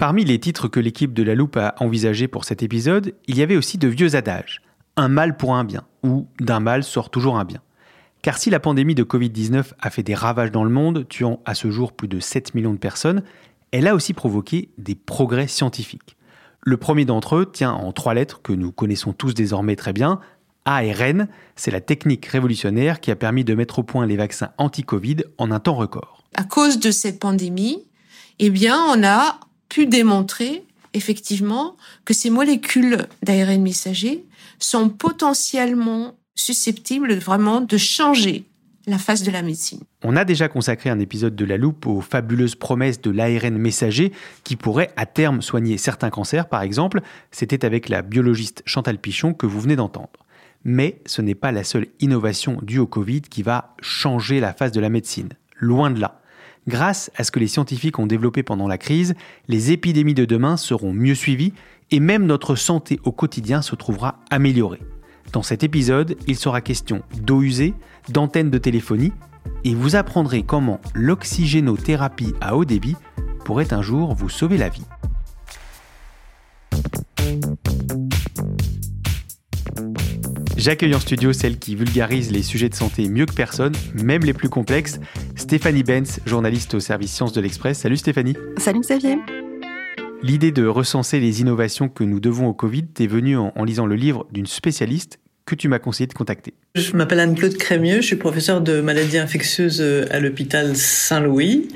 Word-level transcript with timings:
Parmi 0.00 0.24
les 0.24 0.38
titres 0.38 0.66
que 0.66 0.80
l'équipe 0.80 1.12
de 1.12 1.22
La 1.22 1.34
Loupe 1.34 1.58
a 1.58 1.74
envisagés 1.78 2.26
pour 2.26 2.46
cet 2.46 2.62
épisode, 2.62 3.12
il 3.26 3.36
y 3.36 3.42
avait 3.42 3.58
aussi 3.58 3.76
de 3.76 3.86
vieux 3.86 4.14
adages. 4.14 4.62
Un 4.96 5.08
mal 5.08 5.36
pour 5.36 5.54
un 5.54 5.62
bien, 5.62 5.84
ou 6.02 6.26
d'un 6.40 6.58
mal 6.58 6.84
sort 6.84 7.10
toujours 7.10 7.38
un 7.38 7.44
bien. 7.44 7.60
Car 8.22 8.38
si 8.38 8.48
la 8.48 8.60
pandémie 8.60 8.94
de 8.94 9.04
Covid-19 9.04 9.72
a 9.78 9.90
fait 9.90 10.02
des 10.02 10.14
ravages 10.14 10.52
dans 10.52 10.64
le 10.64 10.70
monde, 10.70 11.06
tuant 11.06 11.40
à 11.44 11.54
ce 11.54 11.70
jour 11.70 11.92
plus 11.92 12.08
de 12.08 12.18
7 12.18 12.54
millions 12.54 12.72
de 12.72 12.78
personnes, 12.78 13.22
elle 13.72 13.86
a 13.86 13.94
aussi 13.94 14.14
provoqué 14.14 14.70
des 14.78 14.94
progrès 14.94 15.48
scientifiques. 15.48 16.16
Le 16.62 16.78
premier 16.78 17.04
d'entre 17.04 17.36
eux 17.36 17.44
tient 17.44 17.72
en 17.72 17.92
trois 17.92 18.14
lettres 18.14 18.40
que 18.40 18.54
nous 18.54 18.72
connaissons 18.72 19.12
tous 19.12 19.34
désormais 19.34 19.76
très 19.76 19.92
bien. 19.92 20.20
ARN, 20.64 21.28
c'est 21.56 21.70
la 21.70 21.82
technique 21.82 22.24
révolutionnaire 22.24 23.00
qui 23.00 23.10
a 23.10 23.16
permis 23.16 23.44
de 23.44 23.54
mettre 23.54 23.80
au 23.80 23.82
point 23.82 24.06
les 24.06 24.16
vaccins 24.16 24.52
anti-Covid 24.56 25.16
en 25.36 25.50
un 25.50 25.60
temps 25.60 25.74
record. 25.74 26.24
À 26.36 26.44
cause 26.44 26.78
de 26.78 26.90
cette 26.90 27.20
pandémie, 27.20 27.86
eh 28.38 28.48
bien, 28.48 28.82
on 28.94 29.04
a 29.04 29.38
pu 29.70 29.86
démontrer 29.86 30.64
effectivement 30.92 31.76
que 32.04 32.12
ces 32.12 32.28
molécules 32.28 33.06
d'ARN 33.22 33.62
messager 33.62 34.24
sont 34.58 34.90
potentiellement 34.90 36.14
susceptibles 36.34 37.14
vraiment 37.14 37.62
de 37.62 37.78
changer 37.78 38.44
la 38.86 38.98
face 38.98 39.22
de 39.22 39.30
la 39.30 39.42
médecine. 39.42 39.80
On 40.02 40.16
a 40.16 40.24
déjà 40.24 40.48
consacré 40.48 40.90
un 40.90 40.98
épisode 40.98 41.36
de 41.36 41.44
La 41.44 41.56
Loupe 41.56 41.86
aux 41.86 42.00
fabuleuses 42.00 42.56
promesses 42.56 43.00
de 43.00 43.10
l'ARN 43.10 43.56
messager 43.56 44.12
qui 44.42 44.56
pourrait 44.56 44.90
à 44.96 45.06
terme 45.06 45.42
soigner 45.42 45.78
certains 45.78 46.10
cancers, 46.10 46.48
par 46.48 46.62
exemple. 46.62 47.00
C'était 47.30 47.64
avec 47.64 47.88
la 47.88 48.02
biologiste 48.02 48.62
Chantal 48.66 48.98
Pichon 48.98 49.32
que 49.32 49.46
vous 49.46 49.60
venez 49.60 49.76
d'entendre. 49.76 50.10
Mais 50.64 51.00
ce 51.06 51.22
n'est 51.22 51.34
pas 51.34 51.52
la 51.52 51.64
seule 51.64 51.86
innovation 52.00 52.58
due 52.62 52.78
au 52.78 52.86
Covid 52.86 53.22
qui 53.22 53.42
va 53.42 53.74
changer 53.80 54.40
la 54.40 54.52
face 54.52 54.72
de 54.72 54.80
la 54.80 54.88
médecine. 54.88 55.30
Loin 55.56 55.90
de 55.90 56.00
là. 56.00 56.19
Grâce 56.70 57.10
à 57.16 57.24
ce 57.24 57.32
que 57.32 57.40
les 57.40 57.48
scientifiques 57.48 57.98
ont 57.98 58.06
développé 58.06 58.44
pendant 58.44 58.68
la 58.68 58.78
crise, 58.78 59.16
les 59.48 59.72
épidémies 59.72 60.14
de 60.14 60.24
demain 60.24 60.56
seront 60.56 60.92
mieux 60.92 61.16
suivies 61.16 61.52
et 61.90 61.98
même 61.98 62.26
notre 62.26 62.54
santé 62.54 63.00
au 63.02 63.10
quotidien 63.10 63.60
se 63.60 63.74
trouvera 63.74 64.20
améliorée. 64.30 64.78
Dans 65.32 65.42
cet 65.42 65.64
épisode, 65.64 66.16
il 66.28 66.36
sera 66.36 66.60
question 66.60 67.02
d'eau 67.22 67.42
usée, 67.42 67.74
d'antennes 68.08 68.50
de 68.50 68.58
téléphonie, 68.58 69.12
et 69.64 69.74
vous 69.74 69.96
apprendrez 69.96 70.44
comment 70.44 70.80
l'oxygénothérapie 70.94 72.34
à 72.40 72.54
haut 72.54 72.64
débit 72.64 72.94
pourrait 73.44 73.74
un 73.74 73.82
jour 73.82 74.14
vous 74.14 74.28
sauver 74.28 74.56
la 74.56 74.68
vie. 74.68 74.86
J'accueille 80.60 80.94
en 80.94 81.00
studio 81.00 81.32
celle 81.32 81.58
qui 81.58 81.74
vulgarise 81.74 82.30
les 82.30 82.42
sujets 82.42 82.68
de 82.68 82.74
santé 82.74 83.08
mieux 83.08 83.24
que 83.24 83.32
personne, 83.32 83.72
même 83.94 84.20
les 84.20 84.34
plus 84.34 84.50
complexes, 84.50 85.00
Stéphanie 85.34 85.82
Benz, 85.82 86.20
journaliste 86.26 86.74
au 86.74 86.80
service 86.80 87.14
Sciences 87.14 87.32
de 87.32 87.40
l'Express. 87.40 87.78
Salut 87.78 87.96
Stéphanie. 87.96 88.36
Salut 88.58 88.80
Xavier. 88.80 89.16
L'idée 90.22 90.52
de 90.52 90.66
recenser 90.66 91.18
les 91.18 91.40
innovations 91.40 91.88
que 91.88 92.04
nous 92.04 92.20
devons 92.20 92.46
au 92.46 92.52
Covid 92.52 92.88
t'est 92.88 93.06
venue 93.06 93.38
en, 93.38 93.54
en 93.56 93.64
lisant 93.64 93.86
le 93.86 93.94
livre 93.94 94.26
d'une 94.32 94.44
spécialiste 94.44 95.18
que 95.50 95.56
tu 95.56 95.68
m'as 95.68 95.78
conseillé 95.78 96.06
de 96.06 96.14
contacter. 96.14 96.54
Je 96.74 96.96
m'appelle 96.96 97.20
Anne-Claude 97.20 97.56
Crémieux, 97.56 98.00
je 98.00 98.06
suis 98.06 98.16
professeure 98.16 98.60
de 98.60 98.80
maladies 98.80 99.18
infectieuses 99.18 99.82
à 100.10 100.20
l'hôpital 100.20 100.76
Saint-Louis, 100.76 101.68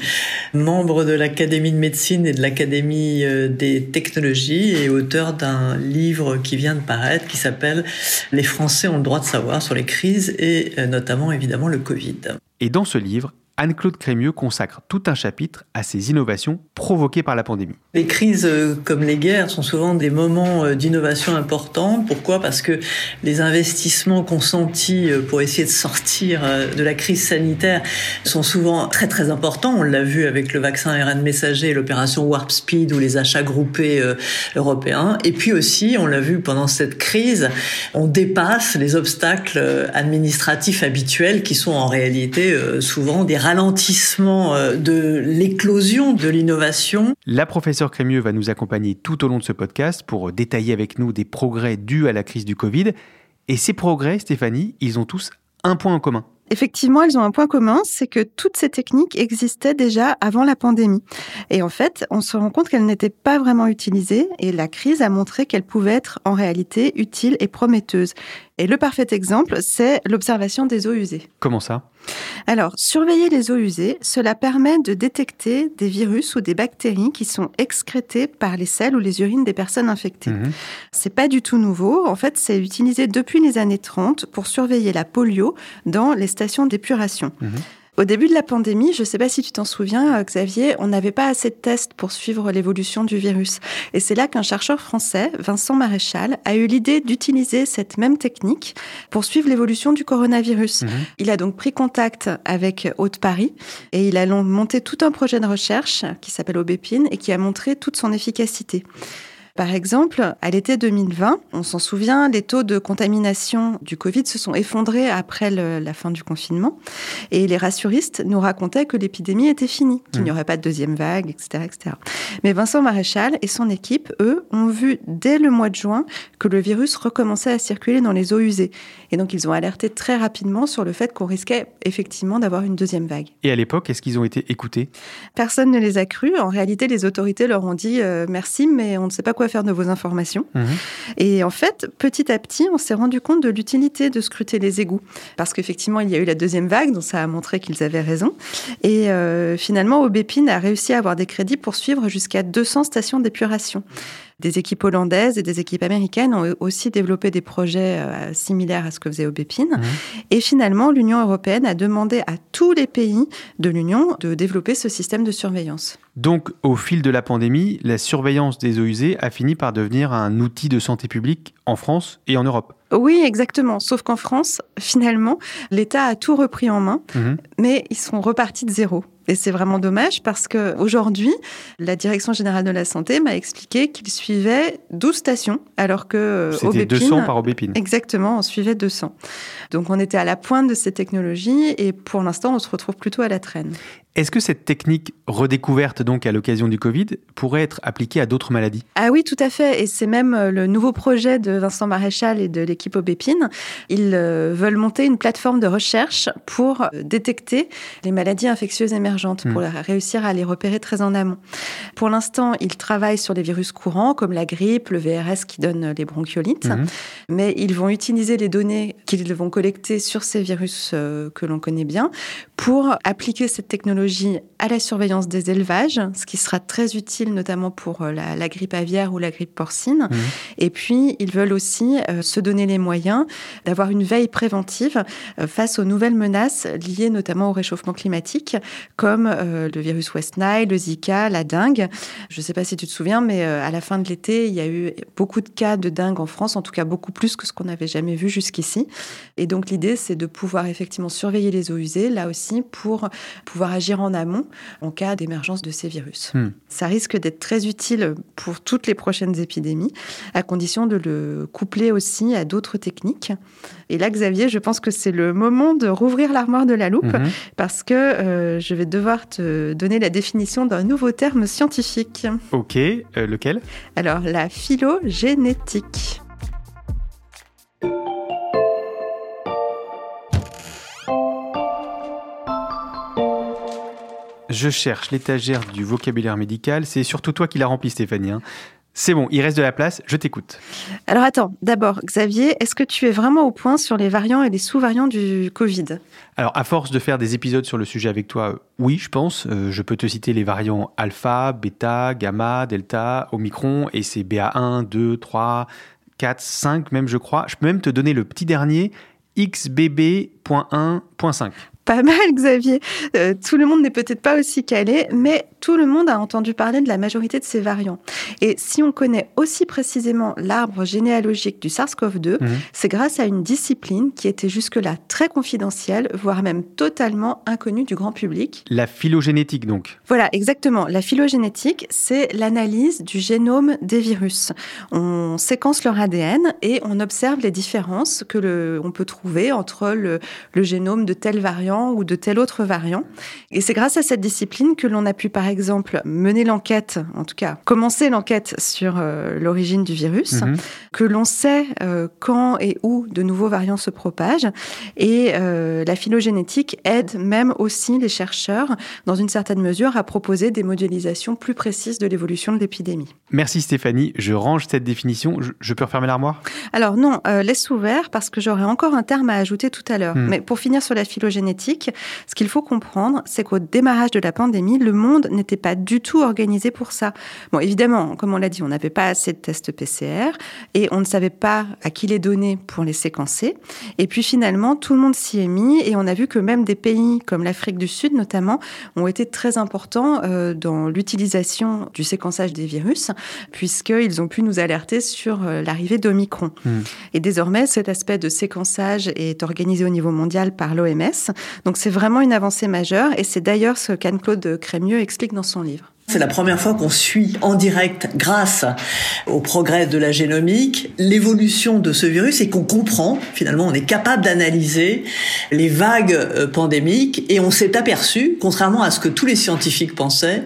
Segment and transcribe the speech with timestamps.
[0.54, 6.56] membre de l'Académie de médecine et de l'Académie des technologies et auteur d'un livre qui
[6.56, 7.84] vient de paraître qui s'appelle
[8.32, 12.16] Les Français ont le droit de savoir sur les crises et notamment évidemment le Covid.
[12.60, 17.36] Et dans ce livre, Anne-Claude Crémieux consacre tout un chapitre à ces innovations provoquées par
[17.36, 17.76] la pandémie.
[17.94, 18.50] Les crises
[18.82, 22.04] comme les guerres sont souvent des moments d'innovation importants.
[22.04, 22.42] Pourquoi?
[22.42, 22.80] Parce que
[23.22, 26.40] les investissements consentis pour essayer de sortir
[26.76, 27.82] de la crise sanitaire
[28.24, 29.74] sont souvent très très importants.
[29.78, 34.02] On l'a vu avec le vaccin ARN messager l'opération Warp Speed ou les achats groupés
[34.56, 35.16] européens.
[35.22, 37.50] Et puis aussi, on l'a vu pendant cette crise,
[37.94, 46.14] on dépasse les obstacles administratifs habituels qui sont en réalité souvent des ralentissement de l'éclosion
[46.14, 47.14] de l'innovation.
[47.26, 50.98] La professeure Crémieux va nous accompagner tout au long de ce podcast pour détailler avec
[50.98, 52.92] nous des progrès dus à la crise du Covid.
[53.48, 55.28] Et ces progrès, Stéphanie, ils ont tous
[55.62, 56.24] un point en commun.
[56.50, 60.56] Effectivement, elles ont un point commun, c'est que toutes ces techniques existaient déjà avant la
[60.56, 61.02] pandémie.
[61.50, 65.02] Et en fait, on se rend compte qu'elles n'étaient pas vraiment utilisées et la crise
[65.02, 68.14] a montré qu'elles pouvaient être en réalité utiles et prometteuses.
[68.56, 71.28] Et le parfait exemple, c'est l'observation des eaux usées.
[71.40, 71.90] Comment ça?
[72.46, 77.24] Alors, surveiller les eaux usées, cela permet de détecter des virus ou des bactéries qui
[77.24, 80.30] sont excrétées par les selles ou les urines des personnes infectées.
[80.30, 80.52] Mmh.
[80.92, 82.06] C'est pas du tout nouveau.
[82.06, 85.54] En fait, c'est utilisé depuis les années 30 pour surveiller la polio
[85.86, 87.32] dans les stations d'épuration.
[87.40, 87.48] Mmh.
[87.96, 90.88] Au début de la pandémie, je ne sais pas si tu t'en souviens, Xavier, on
[90.88, 93.60] n'avait pas assez de tests pour suivre l'évolution du virus.
[93.92, 98.74] Et c'est là qu'un chercheur français, Vincent Maréchal, a eu l'idée d'utiliser cette même technique
[99.10, 100.82] pour suivre l'évolution du coronavirus.
[100.82, 100.88] Mmh.
[101.18, 103.54] Il a donc pris contact avec Haute-Paris
[103.92, 107.38] et il a monté tout un projet de recherche qui s'appelle Aubépine et qui a
[107.38, 108.82] montré toute son efficacité.
[109.56, 114.36] Par exemple, à l'été 2020, on s'en souvient, les taux de contamination du Covid se
[114.36, 116.76] sont effondrés après la fin du confinement.
[117.30, 120.32] Et les rassuristes nous racontaient que l'épidémie était finie, qu'il n'y mmh.
[120.32, 121.94] aurait pas de deuxième vague, etc., etc.
[122.42, 126.04] Mais Vincent Maréchal et son équipe, eux, ont vu dès le mois de juin
[126.40, 128.72] que le virus recommençait à circuler dans les eaux usées.
[129.12, 132.74] Et donc, ils ont alerté très rapidement sur le fait qu'on risquait effectivement d'avoir une
[132.74, 133.28] deuxième vague.
[133.44, 134.88] Et à l'époque, est-ce qu'ils ont été écoutés?
[135.36, 136.32] Personne ne les a crus.
[136.40, 139.43] En réalité, les autorités leur ont dit euh, merci, mais on ne sait pas quoi
[139.48, 140.46] faire de vos informations.
[140.54, 140.66] Mhm.
[141.16, 144.80] Et en fait, petit à petit, on s'est rendu compte de l'utilité de scruter les
[144.80, 145.00] égouts.
[145.36, 148.00] Parce qu'effectivement, il y a eu la deuxième vague, donc ça a montré qu'ils avaient
[148.00, 148.34] raison.
[148.82, 153.20] Et euh, finalement, Aubépine a réussi à avoir des crédits pour suivre jusqu'à 200 stations
[153.20, 153.82] d'épuration.
[154.40, 158.90] Des équipes hollandaises et des équipes américaines ont aussi développé des projets euh, similaires à
[158.90, 159.76] ce que faisait Aubépine.
[159.76, 159.82] Mmh.
[160.32, 163.28] Et finalement, l'Union européenne a demandé à tous les pays
[163.60, 165.98] de l'Union de développer ce système de surveillance.
[166.16, 170.12] Donc, au fil de la pandémie, la surveillance des eaux usées a fini par devenir
[170.12, 172.74] un outil de santé publique en France et en Europe.
[172.92, 173.78] Oui, exactement.
[173.78, 175.38] Sauf qu'en France, finalement,
[175.70, 177.34] l'État a tout repris en main, mmh.
[177.60, 179.04] mais ils sont repartis de zéro.
[179.28, 181.32] Et c'est vraiment dommage parce que aujourd'hui,
[181.78, 186.52] la Direction générale de la santé m'a expliqué qu'il suivait 12 stations, alors que euh,
[186.52, 187.72] C'était 200 par Aubépine.
[187.74, 189.14] Exactement, on suivait 200.
[189.70, 192.96] Donc on était à la pointe de ces technologies et pour l'instant, on se retrouve
[192.96, 193.72] plutôt à la traîne.
[194.16, 198.52] Est-ce que cette technique redécouverte donc à l'occasion du Covid pourrait être appliquée à d'autres
[198.52, 198.84] maladies?
[198.94, 199.82] Ah oui, tout à fait.
[199.82, 203.50] Et c'est même euh, le nouveau projet de Vincent Maréchal et de l'équipe Aubépine.
[203.88, 207.68] Ils euh, veulent monter une plateforme de recherche pour détecter
[208.04, 209.72] les maladies infectieuses émergentes, pour hmm.
[209.86, 211.36] réussir à les repérer très en amont.
[211.94, 215.94] Pour l'instant, ils travaillent sur des virus courants comme la grippe, le VRS qui donne
[215.96, 216.66] les bronchiolites.
[216.66, 216.86] Hmm.
[217.28, 221.84] Mais ils vont utiliser les données qu'ils vont collecter sur ces virus que l'on connaît
[221.84, 222.10] bien
[222.56, 227.70] pour appliquer cette technologie à la surveillance des élevages, ce qui sera très utile notamment
[227.70, 230.08] pour euh, la, grippe aviaire ou la grippe porcine.
[230.10, 230.16] Mmh.
[230.58, 233.26] Et puis, ils veulent aussi euh, se donner les moyens
[233.64, 235.02] d'avoir une veille préventive
[235.38, 238.56] euh, face aux nouvelles menaces liées notamment au réchauffement climatique,
[239.04, 241.88] comme le virus West Nile, le Zika, la dengue.
[242.30, 244.54] Je ne sais pas si tu te souviens, mais à la fin de l'été, il
[244.54, 247.36] y a eu beaucoup de cas de dengue en France, en tout cas beaucoup plus
[247.36, 248.88] que ce qu'on n'avait jamais vu jusqu'ici.
[249.36, 253.10] Et donc, l'idée, c'est de pouvoir effectivement surveiller les eaux usées, là aussi, pour
[253.44, 254.46] pouvoir agir en amont
[254.80, 256.32] en cas d'émergence de ces virus.
[256.32, 256.52] Hmm.
[256.70, 259.92] Ça risque d'être très utile pour toutes les prochaines épidémies,
[260.32, 263.32] à condition de le coupler aussi à d'autres techniques.
[263.90, 267.04] Et là, Xavier, je pense que c'est le moment de rouvrir l'armoire de la loupe,
[267.04, 267.28] mhm.
[267.56, 272.28] parce que euh, je vais devoir te donner la définition d'un nouveau terme scientifique.
[272.52, 273.60] Ok, euh, lequel?
[273.96, 276.20] Alors, la phylogénétique.
[284.48, 286.86] Je cherche l'étagère du vocabulaire médical.
[286.86, 288.30] C'est surtout toi qui l'as rempli, Stéphanie.
[288.30, 288.42] Hein.
[288.96, 290.60] C'est bon, il reste de la place, je t'écoute.
[291.08, 294.50] Alors attends, d'abord, Xavier, est-ce que tu es vraiment au point sur les variants et
[294.50, 295.98] les sous-variants du Covid?
[296.36, 299.08] Alors, à force de faire des épisodes sur le sujet avec toi, euh, oui, je
[299.08, 299.48] pense.
[299.48, 304.88] Euh, je peux te citer les variants alpha, bêta, gamma, delta, omicron, et c'est BA1,
[304.88, 305.66] 2, 3,
[306.18, 307.46] 4, 5 même, je crois.
[307.48, 308.92] Je peux même te donner le petit dernier,
[309.36, 311.50] XBB.1.5
[311.84, 312.80] pas mal, Xavier.
[313.16, 316.54] Euh, tout le monde n'est peut-être pas aussi calé, mais tout le monde a entendu
[316.54, 317.98] parler de la majorité de ces variants.
[318.40, 322.58] Et si on connaît aussi précisément l'arbre généalogique du SARS-CoV-2, mhm.
[322.72, 327.94] c'est grâce à une discipline qui était jusque-là très confidentielle, voire même totalement inconnue du
[327.94, 328.64] grand public.
[328.70, 329.98] La phylogénétique, donc.
[330.08, 330.86] Voilà, exactement.
[330.86, 334.52] La phylogénétique, c'est l'analyse du génome des virus.
[334.90, 339.90] On séquence leur ADN et on observe les différences que le, on peut trouver entre
[339.90, 340.20] le,
[340.52, 343.04] le génome de tel variant ou de tel autre variant.
[343.50, 347.24] Et c'est grâce à cette discipline que l'on a pu, par exemple, mener l'enquête, en
[347.24, 350.56] tout cas commencer l'enquête sur euh, l'origine du virus, mhm.
[350.92, 354.48] que l'on sait euh, quand et où de nouveaux variants se propagent.
[354.96, 358.76] Et euh, la phylogénétique aide même aussi les chercheurs,
[359.06, 363.14] dans une certaine mesure, à proposer des modélisations plus précises de l'évolution de l'épidémie.
[363.30, 364.12] Merci Stéphanie.
[364.16, 365.38] Je range cette définition.
[365.60, 366.42] Je, peux refermer l'armoire?
[366.72, 370.14] Alors non, laisse ouvert parce que j'aurai encore un terme à ajouter tout à l'heure.
[370.14, 370.28] Hmm.
[370.28, 371.54] Mais pour finir sur la phylogénétique,
[372.26, 376.00] ce qu'il faut comprendre, c'est qu'au démarrage de la pandémie, le monde n'était pas du
[376.00, 377.12] tout organisé pour ça.
[377.52, 380.30] Bon, évidemment, comme on l'a dit, on n'avait pas assez de tests PCR
[380.74, 383.56] et on ne savait pas à qui les donner pour les séquencer.
[383.98, 386.64] Et puis finalement, tout le monde s'y est mis et on a vu que même
[386.64, 388.60] des pays comme l'Afrique du Sud notamment
[388.96, 393.10] ont été très importants euh, dans l'utilisation du séquençage des virus
[393.52, 396.50] puisqu'ils ont pu nous alerter sur euh, l'arrivée d'Omicron.
[396.64, 396.80] Hmm.
[397.12, 401.32] Et désormais, cet aspect de séquençage est organisé au niveau mondial par l'OMS
[401.64, 405.62] donc c'est vraiment une avancée majeure et c'est d'ailleurs ce qu'Anne-Claude Crémieux explique dans son
[405.62, 405.93] livre.
[406.06, 408.66] C'est la première fois qu'on suit en direct, grâce
[409.26, 413.86] au progrès de la génomique, l'évolution de ce virus et qu'on comprend, finalement, on est
[413.86, 415.04] capable d'analyser
[415.50, 419.94] les vagues euh, pandémiques et on s'est aperçu, contrairement à ce que tous les scientifiques
[419.94, 420.42] pensaient,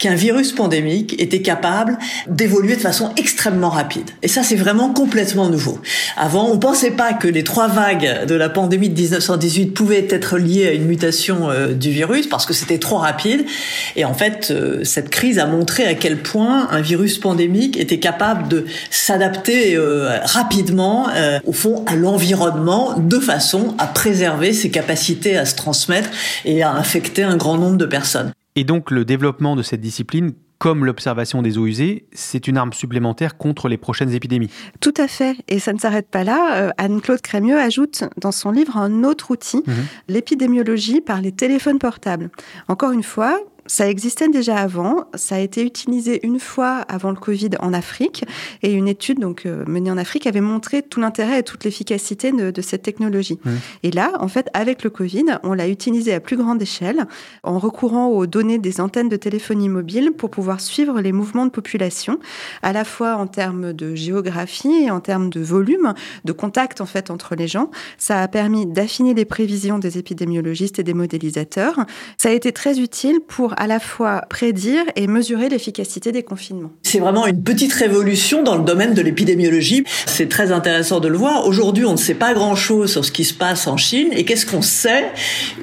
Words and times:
qu'un 0.00 0.16
virus 0.16 0.50
pandémique 0.52 1.14
était 1.20 1.40
capable 1.40 1.98
d'évoluer 2.26 2.74
de 2.74 2.80
façon 2.80 3.12
extrêmement 3.16 3.70
rapide. 3.70 4.10
Et 4.22 4.28
ça, 4.28 4.42
c'est 4.42 4.56
vraiment 4.56 4.92
complètement 4.92 5.48
nouveau. 5.48 5.78
Avant, 6.16 6.50
on 6.50 6.58
pensait 6.58 6.90
pas 6.90 7.12
que 7.12 7.28
les 7.28 7.44
trois 7.44 7.68
vagues 7.68 8.26
de 8.26 8.34
la 8.34 8.48
pandémie 8.48 8.90
de 8.90 9.00
1918 9.00 9.66
pouvaient 9.66 10.08
être 10.10 10.36
liées 10.36 10.66
à 10.66 10.72
une 10.72 10.84
mutation 10.84 11.48
euh, 11.48 11.72
du 11.72 11.90
virus 11.90 12.26
parce 12.26 12.44
que 12.44 12.52
c'était 12.52 12.78
trop 12.78 12.96
rapide. 12.96 13.46
Et 13.94 14.04
en 14.04 14.12
fait, 14.12 14.48
euh, 14.50 14.84
cette 14.96 15.10
crise 15.10 15.38
a 15.38 15.44
montré 15.44 15.84
à 15.84 15.92
quel 15.92 16.22
point 16.22 16.68
un 16.70 16.80
virus 16.80 17.18
pandémique 17.18 17.76
était 17.76 17.98
capable 17.98 18.48
de 18.48 18.64
s'adapter 18.88 19.76
euh, 19.76 20.20
rapidement, 20.24 21.10
euh, 21.14 21.38
au 21.44 21.52
fond, 21.52 21.84
à 21.84 21.96
l'environnement, 21.96 22.98
de 22.98 23.18
façon 23.18 23.74
à 23.76 23.88
préserver 23.88 24.54
ses 24.54 24.70
capacités 24.70 25.36
à 25.36 25.44
se 25.44 25.54
transmettre 25.54 26.08
et 26.46 26.62
à 26.62 26.72
infecter 26.72 27.22
un 27.22 27.36
grand 27.36 27.58
nombre 27.58 27.76
de 27.76 27.84
personnes. 27.84 28.32
Et 28.54 28.64
donc 28.64 28.90
le 28.90 29.04
développement 29.04 29.54
de 29.54 29.62
cette 29.62 29.82
discipline 29.82 30.32
comme 30.56 30.86
l'observation 30.86 31.42
des 31.42 31.58
eaux 31.58 31.66
usées, 31.66 32.06
c'est 32.14 32.48
une 32.48 32.56
arme 32.56 32.72
supplémentaire 32.72 33.36
contre 33.36 33.68
les 33.68 33.76
prochaines 33.76 34.14
épidémies. 34.14 34.48
Tout 34.80 34.94
à 34.96 35.08
fait. 35.08 35.36
Et 35.48 35.58
ça 35.58 35.74
ne 35.74 35.78
s'arrête 35.78 36.08
pas 36.08 36.24
là. 36.24 36.72
Anne-Claude 36.78 37.20
Crémieux 37.20 37.58
ajoute 37.58 38.04
dans 38.18 38.32
son 38.32 38.50
livre 38.50 38.78
un 38.78 39.04
autre 39.04 39.30
outil, 39.30 39.58
mmh. 39.58 39.72
l'épidémiologie 40.08 41.02
par 41.02 41.20
les 41.20 41.32
téléphones 41.32 41.78
portables. 41.78 42.30
Encore 42.68 42.92
une 42.92 43.02
fois, 43.02 43.38
ça 43.66 43.88
existait 43.88 44.28
déjà 44.28 44.56
avant. 44.56 45.04
Ça 45.14 45.36
a 45.36 45.38
été 45.38 45.62
utilisé 45.62 46.24
une 46.26 46.40
fois 46.40 46.78
avant 46.88 47.10
le 47.10 47.16
Covid 47.16 47.50
en 47.60 47.72
Afrique. 47.72 48.24
Et 48.62 48.72
une 48.72 48.88
étude 48.88 49.18
donc 49.20 49.46
euh, 49.46 49.64
menée 49.66 49.90
en 49.90 49.98
Afrique 49.98 50.26
avait 50.26 50.40
montré 50.40 50.82
tout 50.82 51.00
l'intérêt 51.00 51.40
et 51.40 51.42
toute 51.42 51.64
l'efficacité 51.64 52.32
de, 52.32 52.62
cette 52.62 52.82
technologie. 52.82 53.38
Mmh. 53.44 53.50
Et 53.82 53.90
là, 53.90 54.12
en 54.20 54.28
fait, 54.28 54.48
avec 54.54 54.82
le 54.82 54.90
Covid, 54.90 55.24
on 55.42 55.52
l'a 55.52 55.68
utilisé 55.68 56.14
à 56.14 56.20
plus 56.20 56.36
grande 56.36 56.60
échelle 56.60 57.06
en 57.42 57.58
recourant 57.58 58.08
aux 58.08 58.26
données 58.26 58.58
des 58.58 58.80
antennes 58.80 59.08
de 59.08 59.16
téléphonie 59.16 59.68
mobile 59.68 60.12
pour 60.16 60.30
pouvoir 60.30 60.60
suivre 60.60 61.00
les 61.00 61.12
mouvements 61.12 61.46
de 61.46 61.50
population, 61.50 62.18
à 62.62 62.72
la 62.72 62.84
fois 62.84 63.16
en 63.16 63.26
termes 63.26 63.72
de 63.72 63.94
géographie 63.94 64.84
et 64.84 64.90
en 64.90 65.00
termes 65.00 65.30
de 65.30 65.40
volume, 65.40 65.94
de 66.24 66.32
contact 66.32 66.80
en 66.80 66.86
fait 66.86 67.10
entre 67.10 67.34
les 67.34 67.48
gens. 67.48 67.70
Ça 67.98 68.22
a 68.22 68.28
permis 68.28 68.66
d'affiner 68.66 69.14
les 69.14 69.24
prévisions 69.24 69.78
des 69.78 69.98
épidémiologistes 69.98 70.78
et 70.78 70.82
des 70.82 70.94
modélisateurs. 70.94 71.84
Ça 72.16 72.30
a 72.30 72.32
été 72.32 72.52
très 72.52 72.80
utile 72.80 73.20
pour 73.26 73.55
à 73.56 73.66
la 73.66 73.80
fois 73.80 74.22
prédire 74.28 74.84
et 74.96 75.06
mesurer 75.06 75.48
l'efficacité 75.48 76.12
des 76.12 76.22
confinements. 76.22 76.70
C'est 76.82 76.98
vraiment 76.98 77.26
une 77.26 77.42
petite 77.42 77.72
révolution 77.72 78.42
dans 78.42 78.56
le 78.56 78.64
domaine 78.64 78.94
de 78.94 79.02
l'épidémiologie. 79.02 79.84
C'est 80.06 80.28
très 80.28 80.52
intéressant 80.52 81.00
de 81.00 81.08
le 81.08 81.16
voir. 81.16 81.46
Aujourd'hui, 81.46 81.84
on 81.84 81.92
ne 81.92 81.96
sait 81.96 82.14
pas 82.14 82.34
grand-chose 82.34 82.90
sur 82.90 83.04
ce 83.04 83.12
qui 83.12 83.24
se 83.24 83.34
passe 83.34 83.66
en 83.66 83.76
Chine 83.76 84.08
et 84.12 84.24
qu'est-ce 84.24 84.46
qu'on 84.46 84.62
sait? 84.62 85.06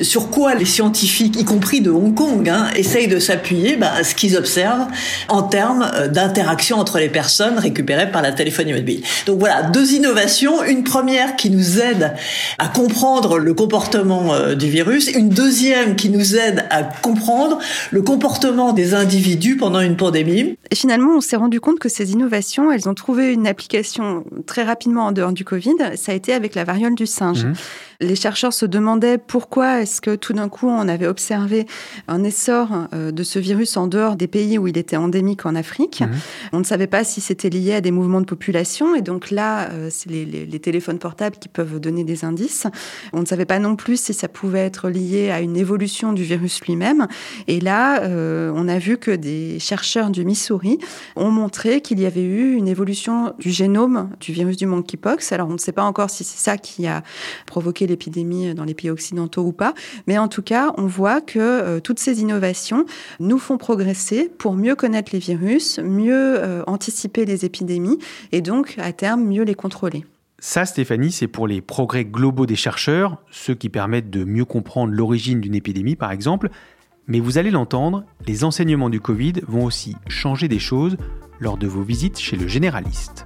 Sur 0.02 0.30
quoi 0.30 0.56
les 0.56 0.66
scientifiques, 0.66 1.40
y 1.40 1.46
compris 1.46 1.82
de 1.82 1.92
Hong 1.92 2.14
Kong, 2.14 2.50
hein, 2.50 2.68
essayent 2.76 3.08
de 3.08 3.20
s'appuyer? 3.20 3.76
Bah, 3.78 3.92
à 3.96 4.04
ce 4.04 4.16
qu'ils 4.16 4.38
observent 4.38 4.88
en 5.30 5.44
termes 5.44 5.90
euh, 5.96 6.08
d'interaction 6.08 6.78
entre 6.78 7.00
les 7.00 7.10
personnes 7.10 7.58
récupérées 7.58 8.12
par 8.12 8.22
la 8.22 8.32
téléphonie 8.32 8.74
mobile. 8.74 9.02
Donc 9.26 9.40
voilà, 9.40 9.64
deux 9.64 9.94
innovations. 9.94 10.64
Une 10.64 10.84
première 10.84 11.36
qui 11.36 11.50
nous 11.50 11.80
aide 11.80 12.14
à 12.60 12.68
comprendre 12.68 13.38
le 13.38 13.54
comportement 13.54 14.34
euh, 14.34 14.56
du 14.56 14.70
virus, 14.70 15.10
une 15.10 15.30
deuxième 15.30 15.96
qui 15.96 16.10
nous 16.10 16.36
aide 16.36 16.66
à 16.70 16.84
comprendre 16.84 17.60
le 17.92 18.02
comportement 18.02 18.74
des 18.74 18.94
individus 18.94 19.58
pendant 19.58 19.80
une 19.80 19.96
pandémie. 19.96 20.58
Et 20.72 20.75
finalement, 20.75 21.18
on 21.18 21.22
s'est 21.22 21.36
rendu 21.36 21.60
compte 21.60 21.80
que 21.80 21.90
ces 21.90 22.12
innovations, 22.12 22.72
elles 22.72 22.90
ont 22.90 22.94
trouvé 22.94 23.34
une 23.34 23.48
application 23.48 24.24
très 24.46 24.63
rapidement 24.63 25.06
en 25.06 25.12
dehors 25.12 25.34
du 25.34 25.46
Covid. 25.46 25.75
Ça 25.96 26.12
a 26.12 26.16
été 26.16 26.34
avec 26.34 26.56
la 26.56 26.63
variole 26.63 26.96
du 26.96 27.06
singe. 27.06 27.46
Mmh 27.46 27.54
les 28.03 28.15
chercheurs 28.15 28.53
se 28.53 28.65
demandaient 28.65 29.17
pourquoi 29.17 29.81
est-ce 29.81 30.01
que 30.01 30.15
tout 30.15 30.33
d'un 30.33 30.50
coup 30.50 30.67
on 30.67 30.88
avait 30.88 31.07
observé 31.07 31.65
un 32.07 32.24
essor 32.24 32.69
euh, 32.93 33.12
de 33.12 33.24
ce 33.24 33.39
virus 33.39 33.77
en 33.77 33.88
dehors 33.88 34.15
des 34.15 34.27
pays 34.27 34.57
où 34.57 34.67
il 34.67 34.77
était 34.77 34.98
endémique 34.98 35.45
en 35.45 35.55
Afrique. 35.55 36.01
Mhm. 36.01 36.10
On 36.53 36.60
ne 36.60 36.63
savait 36.63 36.88
pas 36.88 37.03
si 37.03 37.22
c'était 37.22 37.50
lié 37.50 37.75
à 37.75 37.81
des 37.81 37.91
mouvements 37.91 38.22
de 38.22 38.25
population 38.25 38.95
et 38.95 39.01
donc 39.01 39.31
là, 39.31 39.69
euh, 39.72 39.89
c'est 39.91 40.10
les, 40.10 40.60
téléphones 40.60 41.00
portables 41.00 41.36
qui 41.38 41.50
peuvent 41.50 41.79
donner 41.79 42.03
des 42.03 42.24
indices. 42.24 42.67
On 43.12 43.19
ne 43.19 43.25
savait 43.25 43.45
pas 43.45 43.60
non 43.60 43.75
plus 43.75 44.00
si 44.00 44.13
ça 44.13 44.27
pouvait 44.27 44.65
être 44.65 44.89
lié 44.89 45.29
à 45.29 45.41
une 45.41 45.57
évolution 45.57 46.13
du 46.13 46.24
virus 46.24 46.62
lui-même. 46.62 47.07
Et 47.48 47.60
là, 47.60 48.01
euh, 48.03 48.51
on 48.55 48.67
a 48.69 48.77
vu 48.77 48.98
que 48.98 49.12
des 49.12 49.60
chercheurs 49.60 50.10
du 50.10 50.24
Missouri 50.24 50.79
ont 51.15 51.31
montré 51.31 51.81
qu'il 51.81 52.00
y 52.00 52.05
avait 52.05 52.24
eu 52.24 52.53
une 52.53 52.67
évolution 52.67 53.33
du 53.39 53.51
génome 53.51 54.10
du 54.19 54.31
virus 54.31 54.57
du 54.57 54.67
monkeypox. 54.67 55.31
Alors 55.31 55.50
on 55.50 55.53
ne 55.53 55.57
sait 55.57 55.72
pas 55.72 55.83
encore 55.83 56.10
si 56.10 56.24
c'est 56.24 56.39
ça 56.39 56.57
qui 56.57 56.88
a 56.88 57.03
provoqué 57.45 57.88
les 57.88 57.93
l'épidémie 57.94 58.56
dans 58.56 58.64
les 58.64 58.74
pays 58.74 58.90
occidentaux 58.90 59.44
ou 59.44 59.52
pas. 59.52 59.76
Mais 60.08 60.18
en 60.18 60.28
tout 60.28 60.42
cas, 60.42 60.74
on 60.78 60.88
voit 60.88 61.22
que 61.22 61.40
euh, 61.40 61.80
toutes 61.80 62.00
ces 62.00 62.22
innovations 62.22 62.86
nous 63.20 63.38
font 63.38 63.58
progresser 63.58 64.32
pour 64.38 64.54
mieux 64.54 64.76
connaître 64.76 65.12
les 65.14 65.20
virus, 65.20 65.80
mieux 65.80 66.36
euh, 66.38 66.64
anticiper 66.66 67.26
les 67.26 67.46
épidémies 67.46 68.00
et 68.32 68.42
donc, 68.42 68.76
à 68.80 68.92
terme, 68.94 69.24
mieux 69.24 69.44
les 69.44 69.56
contrôler. 69.56 70.06
Ça, 70.40 70.66
Stéphanie, 70.66 71.12
c'est 71.12 71.28
pour 71.28 71.48
les 71.48 71.62
progrès 71.62 72.04
globaux 72.04 72.46
des 72.46 72.56
chercheurs, 72.56 73.18
ceux 73.32 73.54
qui 73.54 73.70
permettent 73.70 74.10
de 74.10 74.26
mieux 74.26 74.44
comprendre 74.44 74.92
l'origine 74.92 75.40
d'une 75.40 75.56
épidémie, 75.56 75.96
par 75.96 76.12
exemple. 76.12 76.50
Mais 77.08 77.20
vous 77.20 77.38
allez 77.38 77.52
l'entendre, 77.52 78.04
les 78.28 78.44
enseignements 78.44 78.90
du 78.90 79.00
Covid 79.00 79.34
vont 79.48 79.66
aussi 79.66 79.96
changer 80.08 80.48
des 80.48 80.60
choses 80.60 80.98
lors 81.40 81.58
de 81.58 81.68
vos 81.68 81.84
visites 81.84 82.20
chez 82.20 82.36
le 82.36 82.48
généraliste. 82.48 83.26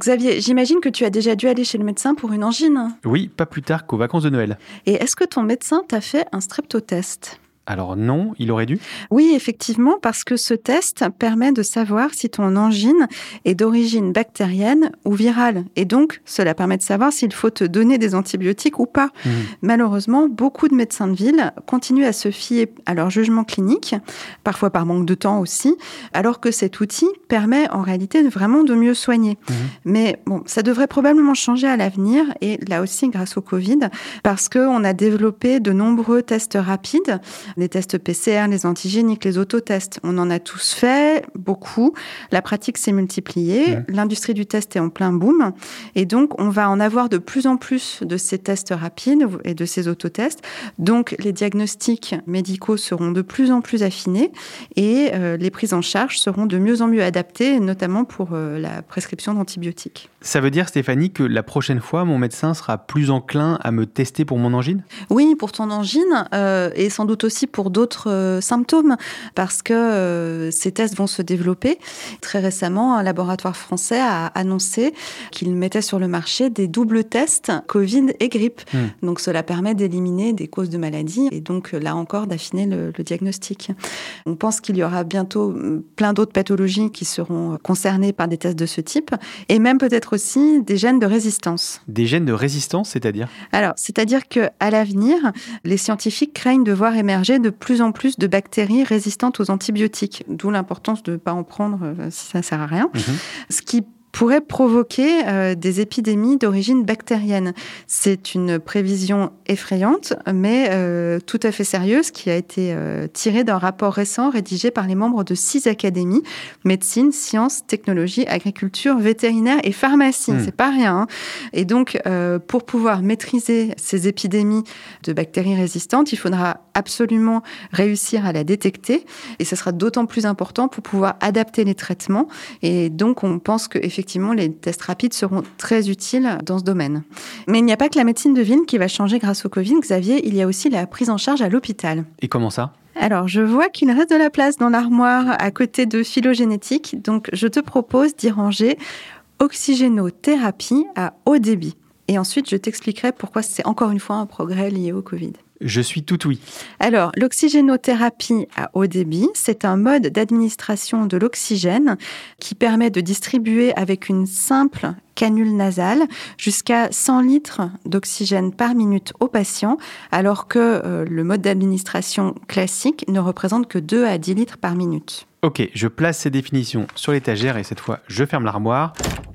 Xavier, 0.00 0.40
j'imagine 0.40 0.80
que 0.80 0.88
tu 0.88 1.04
as 1.04 1.10
déjà 1.10 1.34
dû 1.34 1.46
aller 1.46 1.64
chez 1.64 1.76
le 1.76 1.84
médecin 1.84 2.14
pour 2.14 2.32
une 2.32 2.42
angine. 2.42 2.96
Oui, 3.04 3.28
pas 3.28 3.46
plus 3.46 3.62
tard 3.62 3.86
qu'aux 3.86 3.98
vacances 3.98 4.22
de 4.22 4.30
Noël. 4.30 4.58
Et 4.86 4.94
est-ce 4.94 5.14
que 5.14 5.24
ton 5.24 5.42
médecin 5.42 5.82
t'a 5.86 6.00
fait 6.00 6.26
un 6.32 6.40
streptotest? 6.40 7.39
Alors 7.66 7.94
non, 7.94 8.32
il 8.40 8.50
aurait 8.50 8.66
dû? 8.66 8.80
Oui, 9.12 9.32
effectivement, 9.36 9.96
parce 10.02 10.24
que 10.24 10.36
ce 10.36 10.54
test 10.54 11.04
permet 11.18 11.52
de 11.52 11.62
savoir 11.62 12.14
si 12.14 12.28
ton 12.28 12.56
angine 12.56 13.06
est 13.44 13.54
d'origine 13.54 14.12
bactérienne 14.12 14.90
ou 15.04 15.12
virale. 15.12 15.64
Et 15.76 15.84
donc, 15.84 16.20
cela 16.24 16.54
permet 16.54 16.78
de 16.78 16.82
savoir 16.82 17.12
s'il 17.12 17.32
faut 17.32 17.50
te 17.50 17.62
donner 17.62 17.98
des 17.98 18.16
antibiotiques 18.16 18.80
ou 18.80 18.86
pas. 18.86 19.10
Mmh. 19.24 19.30
Malheureusement, 19.62 20.26
beaucoup 20.28 20.66
de 20.66 20.74
médecins 20.74 21.06
de 21.06 21.14
ville 21.14 21.52
continuent 21.66 22.06
à 22.06 22.12
se 22.12 22.32
fier 22.32 22.72
à 22.86 22.94
leur 22.94 23.08
jugement 23.10 23.44
clinique, 23.44 23.94
parfois 24.42 24.70
par 24.70 24.84
manque 24.84 25.06
de 25.06 25.14
temps 25.14 25.38
aussi, 25.38 25.76
alors 26.12 26.40
que 26.40 26.50
cet 26.50 26.80
outil 26.80 27.08
permet 27.28 27.70
en 27.70 27.82
réalité 27.82 28.22
vraiment 28.22 28.64
de 28.64 28.74
mieux 28.74 28.94
soigner. 28.94 29.38
Mmh. 29.48 29.54
Mais 29.84 30.20
bon, 30.26 30.42
ça 30.46 30.62
devrait 30.62 30.88
probablement 30.88 31.34
changer 31.34 31.68
à 31.68 31.76
l'avenir, 31.76 32.24
et 32.40 32.58
là 32.66 32.82
aussi 32.82 33.08
grâce 33.10 33.36
au 33.36 33.42
Covid, 33.42 33.90
parce 34.24 34.48
qu'on 34.48 34.82
a 34.82 34.92
développé 34.92 35.60
de 35.60 35.72
nombreux 35.72 36.22
tests 36.22 36.58
rapides 36.60 37.20
les 37.56 37.68
tests 37.68 37.98
PCR, 37.98 38.46
les 38.48 38.66
antigéniques, 38.66 39.24
les 39.24 39.38
autotests. 39.38 40.00
On 40.02 40.18
en 40.18 40.30
a 40.30 40.38
tous 40.38 40.72
fait, 40.72 41.24
beaucoup. 41.34 41.94
La 42.30 42.42
pratique 42.42 42.78
s'est 42.78 42.92
multipliée. 42.92 43.78
L'industrie 43.88 44.34
du 44.34 44.46
test 44.46 44.76
est 44.76 44.80
en 44.80 44.90
plein 44.90 45.12
boom. 45.12 45.52
Et 45.94 46.04
donc, 46.04 46.40
on 46.40 46.48
va 46.48 46.70
en 46.70 46.80
avoir 46.80 47.08
de 47.08 47.18
plus 47.18 47.46
en 47.46 47.56
plus 47.56 48.00
de 48.02 48.16
ces 48.16 48.38
tests 48.38 48.74
rapides 48.76 49.26
et 49.44 49.54
de 49.54 49.64
ces 49.64 49.88
autotests. 49.88 50.42
Donc, 50.78 51.14
les 51.18 51.32
diagnostics 51.32 52.14
médicaux 52.26 52.76
seront 52.76 53.12
de 53.12 53.22
plus 53.22 53.50
en 53.50 53.60
plus 53.60 53.82
affinés 53.82 54.32
et 54.76 55.10
euh, 55.14 55.36
les 55.36 55.50
prises 55.50 55.74
en 55.74 55.82
charge 55.82 56.18
seront 56.18 56.46
de 56.46 56.58
mieux 56.58 56.82
en 56.82 56.88
mieux 56.88 57.02
adaptées, 57.02 57.60
notamment 57.60 58.04
pour 58.04 58.30
euh, 58.32 58.58
la 58.58 58.82
prescription 58.82 59.34
d'antibiotiques. 59.34 60.09
Ça 60.22 60.40
veut 60.40 60.50
dire, 60.50 60.68
Stéphanie, 60.68 61.10
que 61.10 61.22
la 61.22 61.42
prochaine 61.42 61.80
fois, 61.80 62.04
mon 62.04 62.18
médecin 62.18 62.52
sera 62.54 62.78
plus 62.78 63.10
enclin 63.10 63.58
à 63.62 63.70
me 63.70 63.86
tester 63.86 64.24
pour 64.24 64.38
mon 64.38 64.52
angine? 64.52 64.82
Oui, 65.08 65.34
pour 65.34 65.52
ton 65.52 65.70
angine, 65.70 66.26
euh, 66.34 66.70
et 66.74 66.90
sans 66.90 67.06
doute 67.06 67.24
aussi 67.24 67.46
pour 67.46 67.70
d'autres 67.70 68.38
symptômes, 68.42 68.96
parce 69.34 69.62
que 69.62 70.50
ces 70.52 70.72
tests 70.72 70.96
vont 70.96 71.06
se 71.06 71.22
développer. 71.22 71.78
Très 72.20 72.40
récemment, 72.40 72.96
un 72.96 73.02
laboratoire 73.02 73.56
français 73.56 74.00
a 74.00 74.26
annoncé 74.26 74.92
qu'il 75.30 75.54
mettait 75.54 75.82
sur 75.82 75.98
le 75.98 76.08
marché 76.08 76.50
des 76.50 76.68
doubles 76.68 77.04
tests 77.04 77.52
Covid 77.66 78.08
et 78.20 78.28
grippe. 78.28 78.60
Hmm. 78.72 78.88
Donc 79.06 79.20
cela 79.20 79.42
permet 79.42 79.74
d'éliminer 79.74 80.32
des 80.32 80.48
causes 80.48 80.70
de 80.70 80.78
maladie 80.78 81.28
et 81.32 81.40
donc 81.40 81.72
là 81.72 81.96
encore 81.96 82.26
d'affiner 82.26 82.66
le, 82.66 82.92
le 82.96 83.04
diagnostic. 83.04 83.72
On 84.26 84.34
pense 84.34 84.60
qu'il 84.60 84.76
y 84.76 84.84
aura 84.84 85.04
bientôt 85.04 85.54
plein 85.96 86.12
d'autres 86.12 86.32
pathologies 86.32 86.90
qui 86.90 87.04
seront 87.04 87.58
concernées 87.62 88.12
par 88.12 88.28
des 88.28 88.36
tests 88.36 88.58
de 88.58 88.66
ce 88.66 88.80
type 88.80 89.14
et 89.48 89.58
même 89.58 89.78
peut-être 89.78 90.09
aussi 90.12 90.62
des 90.62 90.76
gènes 90.76 90.98
de 90.98 91.06
résistance. 91.06 91.80
Des 91.88 92.06
gènes 92.06 92.24
de 92.24 92.32
résistance, 92.32 92.90
c'est-à-dire? 92.90 93.28
Alors, 93.52 93.72
c'est-à-dire 93.76 94.28
que 94.28 94.48
à 94.60 94.70
l'avenir, 94.70 95.16
les 95.64 95.76
scientifiques 95.76 96.32
craignent 96.32 96.64
de 96.64 96.72
voir 96.72 96.96
émerger 96.96 97.38
de 97.38 97.50
plus 97.50 97.82
en 97.82 97.92
plus 97.92 98.18
de 98.18 98.26
bactéries 98.26 98.84
résistantes 98.84 99.40
aux 99.40 99.50
antibiotiques, 99.50 100.24
d'où 100.28 100.50
l'importance 100.50 101.02
de 101.02 101.12
ne 101.12 101.16
pas 101.16 101.32
en 101.32 101.44
prendre 101.44 101.78
euh, 101.82 102.08
si 102.10 102.26
ça 102.26 102.42
sert 102.42 102.60
à 102.60 102.66
rien. 102.66 102.90
Mhm. 102.94 103.16
Ce 103.50 103.62
qui 103.62 103.84
pourrait 104.12 104.40
provoquer 104.40 105.26
euh, 105.26 105.54
des 105.54 105.80
épidémies 105.80 106.36
d'origine 106.36 106.84
bactérienne. 106.84 107.54
C'est 107.86 108.34
une 108.34 108.58
prévision 108.58 109.30
effrayante, 109.46 110.14
mais 110.32 110.68
euh, 110.70 111.20
tout 111.20 111.40
à 111.42 111.52
fait 111.52 111.64
sérieuse, 111.64 112.10
qui 112.10 112.30
a 112.30 112.36
été 112.36 112.72
euh, 112.72 113.06
tirée 113.12 113.44
d'un 113.44 113.58
rapport 113.58 113.92
récent 113.92 114.30
rédigé 114.30 114.70
par 114.70 114.86
les 114.86 114.94
membres 114.94 115.24
de 115.24 115.34
six 115.34 115.66
académies 115.66 116.22
médecine, 116.64 117.12
sciences, 117.12 117.66
technologie, 117.66 118.26
agriculture, 118.26 118.98
vétérinaire 118.98 119.58
et 119.64 119.72
pharmacie. 119.72 120.32
Hmm. 120.32 120.42
C'est 120.44 120.54
pas 120.54 120.70
rien. 120.70 120.96
Hein. 120.96 121.06
Et 121.52 121.64
donc, 121.64 121.98
pour 122.46 122.64
pouvoir 122.64 123.02
maîtriser 123.02 123.72
ces 123.76 124.08
épidémies 124.08 124.64
de 125.04 125.12
bactéries 125.12 125.54
résistantes, 125.54 126.12
il 126.12 126.16
faudra 126.16 126.60
absolument 126.74 127.42
réussir 127.72 128.26
à 128.26 128.32
la 128.32 128.44
détecter, 128.44 129.04
et 129.38 129.44
ce 129.44 129.56
sera 129.56 129.72
d'autant 129.72 130.06
plus 130.06 130.26
important 130.26 130.68
pour 130.68 130.82
pouvoir 130.82 131.16
adapter 131.20 131.64
les 131.64 131.74
traitements. 131.74 132.28
Et 132.62 132.88
donc, 132.90 133.24
on 133.24 133.38
pense 133.38 133.68
que 133.68 133.78
effectivement, 133.78 133.99
les 134.36 134.52
tests 134.52 134.82
rapides 134.82 135.14
seront 135.14 135.42
très 135.56 135.90
utiles 135.90 136.38
dans 136.44 136.58
ce 136.58 136.64
domaine. 136.64 137.02
Mais 137.46 137.58
il 137.58 137.64
n'y 137.64 137.72
a 137.72 137.76
pas 137.76 137.88
que 137.88 137.98
la 137.98 138.04
médecine 138.04 138.34
de 138.34 138.42
ville 138.42 138.66
qui 138.66 138.78
va 138.78 138.88
changer 138.88 139.18
grâce 139.18 139.44
au 139.46 139.48
Covid, 139.48 139.80
Xavier, 139.80 140.26
il 140.26 140.34
y 140.34 140.42
a 140.42 140.46
aussi 140.46 140.70
la 140.70 140.86
prise 140.86 141.10
en 141.10 141.18
charge 141.18 141.42
à 141.42 141.48
l'hôpital. 141.48 142.04
Et 142.20 142.28
comment 142.28 142.50
ça? 142.50 142.72
Alors, 142.96 143.28
je 143.28 143.40
vois 143.40 143.68
qu'il 143.68 143.90
reste 143.90 144.10
de 144.10 144.16
la 144.16 144.30
place 144.30 144.56
dans 144.56 144.68
l'armoire 144.68 145.36
à 145.38 145.50
côté 145.50 145.86
de 145.86 146.02
phylogénétique, 146.02 147.02
donc 147.02 147.30
je 147.32 147.46
te 147.46 147.60
propose 147.60 148.14
d'y 148.16 148.30
ranger 148.30 148.76
oxygénothérapie 149.38 150.84
à 150.96 151.14
haut 151.24 151.38
débit. 151.38 151.76
Et 152.08 152.18
ensuite, 152.18 152.50
je 152.50 152.56
t'expliquerai 152.56 153.12
pourquoi 153.12 153.42
c'est 153.42 153.66
encore 153.66 153.90
une 153.90 154.00
fois 154.00 154.16
un 154.16 154.26
progrès 154.26 154.70
lié 154.70 154.92
au 154.92 155.00
Covid. 155.00 155.32
Je 155.60 155.82
suis 155.82 156.02
tout 156.02 156.26
oui. 156.26 156.40
Alors, 156.78 157.12
l'oxygénothérapie 157.16 158.46
à 158.56 158.70
haut 158.72 158.86
débit, 158.86 159.28
c'est 159.34 159.66
un 159.66 159.76
mode 159.76 160.06
d'administration 160.06 161.04
de 161.04 161.18
l'oxygène 161.18 161.98
qui 162.38 162.54
permet 162.54 162.90
de 162.90 163.02
distribuer 163.02 163.74
avec 163.74 164.08
une 164.08 164.26
simple 164.26 164.94
canule 165.14 165.54
nasale 165.54 166.04
jusqu'à 166.38 166.88
100 166.90 167.20
litres 167.20 167.60
d'oxygène 167.84 168.54
par 168.54 168.74
minute 168.74 169.12
au 169.20 169.28
patient, 169.28 169.76
alors 170.12 170.48
que 170.48 170.58
euh, 170.58 171.04
le 171.04 171.24
mode 171.24 171.42
d'administration 171.42 172.34
classique 172.48 173.04
ne 173.08 173.20
représente 173.20 173.68
que 173.68 173.78
2 173.78 174.06
à 174.06 174.16
10 174.16 174.34
litres 174.34 174.56
par 174.56 174.74
minute. 174.74 175.26
Ok, 175.42 175.66
je 175.72 175.88
place 175.88 176.18
ces 176.18 176.28
définitions 176.28 176.86
sur 176.94 177.12
l'étagère 177.12 177.56
et 177.56 177.64
cette 177.64 177.80
fois, 177.80 178.00
je 178.08 178.26
ferme 178.26 178.44
l'armoire. 178.44 178.92